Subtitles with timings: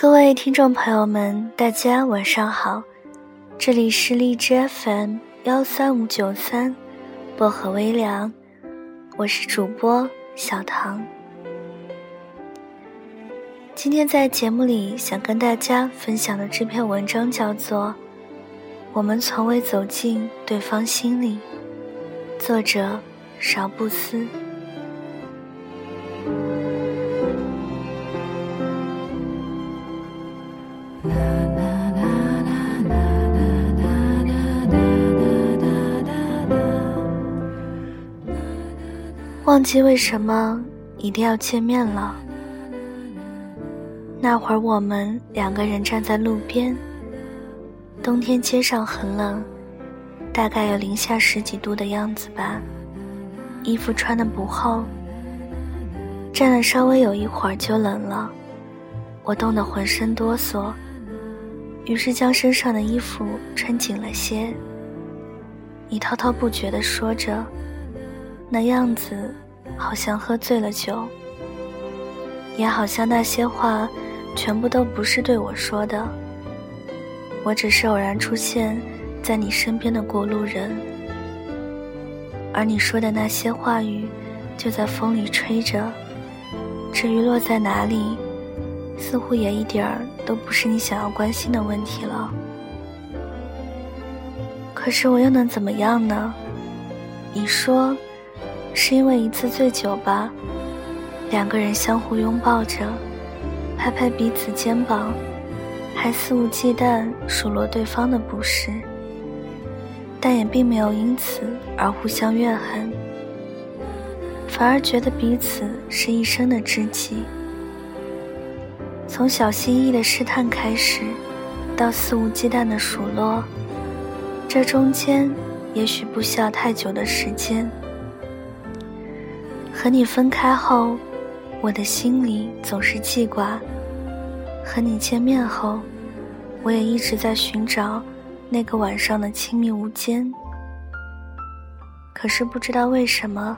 [0.00, 2.80] 各位听众朋友们，大家晚上好，
[3.58, 6.72] 这里是荔枝 FM 幺三五九三，
[7.36, 8.32] 薄荷微凉，
[9.16, 11.04] 我是主播小唐。
[13.74, 17.86] 今天在节目里想跟大家分享的这篇文章叫做
[18.92, 21.40] 《我们从未走进对方心里》，
[22.46, 23.00] 作者
[23.40, 24.24] 邵布斯。
[39.58, 40.64] 忘记为什么
[40.98, 42.14] 一定要见面了。
[44.20, 46.76] 那会儿我们两个人站在路边，
[48.00, 49.42] 冬天街上很冷，
[50.32, 52.62] 大概有零下十几度的样子吧。
[53.64, 54.84] 衣服穿的不厚，
[56.32, 58.30] 站了稍微有一会儿就冷了，
[59.24, 60.72] 我冻得浑身哆嗦，
[61.84, 64.54] 于是将身上的衣服穿紧了些。
[65.88, 67.44] 你滔滔不绝地说着。
[68.50, 69.34] 那样子，
[69.76, 71.06] 好像喝醉了酒，
[72.56, 73.88] 也好像那些话，
[74.34, 76.06] 全部都不是对我说的。
[77.44, 78.80] 我只是偶然出现
[79.22, 80.76] 在你身边的过路人，
[82.52, 84.08] 而你说的那些话语，
[84.56, 85.84] 就在风里吹着。
[86.92, 88.16] 至于落在哪里，
[88.98, 92.30] 似乎也一点儿都不是你想要关心的问题了。
[94.74, 96.34] 可是我又能怎么样呢？
[97.32, 97.96] 你说。
[98.74, 100.30] 是因为一次醉酒吧，
[101.30, 102.78] 两个人相互拥抱着，
[103.76, 105.12] 拍拍彼此肩膀，
[105.94, 108.70] 还肆无忌惮数落对方的不是，
[110.20, 111.42] 但也并没有因此
[111.76, 112.92] 而互相怨恨，
[114.46, 117.24] 反而觉得彼此是一生的知己。
[119.08, 121.02] 从小心翼翼的试探开始，
[121.76, 123.42] 到肆无忌惮的数落，
[124.46, 125.30] 这中间
[125.74, 127.68] 也许不需要太久的时间。
[129.80, 130.98] 和你分开后，
[131.60, 133.60] 我的心里总是记挂；
[134.66, 135.78] 和你见面后，
[136.64, 138.02] 我也一直在寻找
[138.50, 140.28] 那个晚上的亲密无间。
[142.12, 143.56] 可是不知道为什么，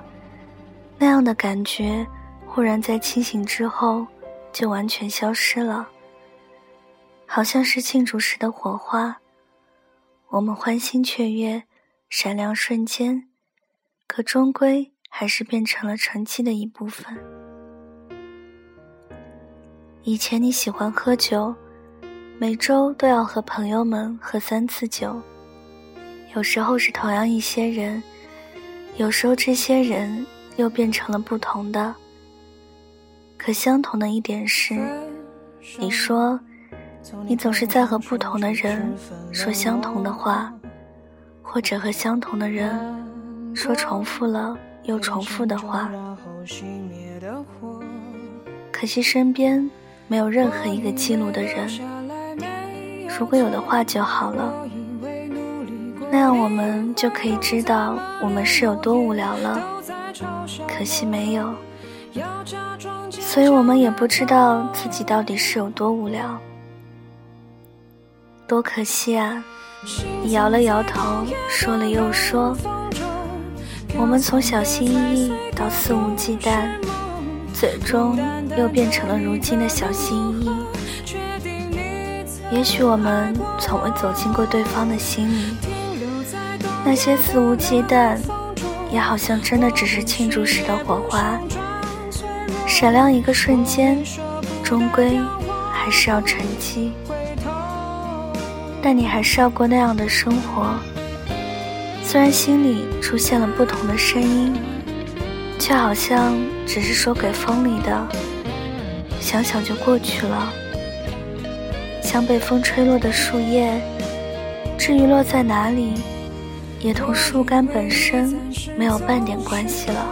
[0.99, 2.07] 那样的感觉
[2.47, 4.07] 忽然在清醒之后
[4.53, 5.89] 就完全消失了，
[7.25, 9.17] 好像是庆祝时的火花，
[10.29, 11.63] 我们欢欣雀跃，
[12.11, 13.27] 闪亮瞬间，
[14.07, 14.93] 可终归。
[15.13, 17.15] 还是变成了晨期的一部分。
[20.03, 21.55] 以前你喜欢喝酒，
[22.39, 25.21] 每周都要和朋友们喝三次酒。
[26.35, 28.03] 有时候是同样一些人，
[28.97, 30.25] 有时候这些人
[30.57, 31.95] 又变成了不同的。
[33.37, 34.75] 可相同的一点是，
[35.79, 36.41] 你说，
[37.27, 38.91] 你总是在和不同的人
[39.33, 40.51] 说相同的话，
[41.43, 42.73] 或者和相同的人
[43.55, 44.57] 说重复了。
[44.85, 45.91] 又重复的话，
[48.73, 49.71] 可惜身边
[50.09, 51.69] 没有任何一个记录的人。
[53.19, 54.67] 如果有的话就好了，
[56.11, 59.61] 那样我们就可以知道我们是有多无聊了。
[60.67, 61.55] 可惜没有，
[63.11, 66.39] 所以我们也不知道自己到底是有多无聊。
[68.49, 69.45] 多可惜啊！
[70.23, 72.57] 你摇了摇头，说了又说。
[74.01, 76.71] 我们从小心翼翼到肆无忌惮，
[77.53, 78.19] 最终
[78.57, 80.51] 又变成了如今的小心翼翼。
[82.51, 85.55] 也许我们从未走进过对方的心里，
[86.83, 88.17] 那些肆无忌惮，
[88.91, 91.39] 也好像真的只是庆祝时的火花，
[92.67, 94.03] 闪亮一个瞬间，
[94.65, 95.21] 终归
[95.71, 96.91] 还是要沉寂。
[98.83, 100.75] 但你还是要过那样的生活。
[102.11, 104.53] 虽然心里出现了不同的声音，
[105.61, 106.37] 却好像
[106.67, 108.09] 只是说给风里的，
[109.21, 110.53] 想想就过去了。
[112.03, 113.81] 像被风吹落的树叶，
[114.77, 115.93] 至于落在哪里，
[116.81, 118.37] 也同树干本身
[118.77, 120.05] 没有半点关系了。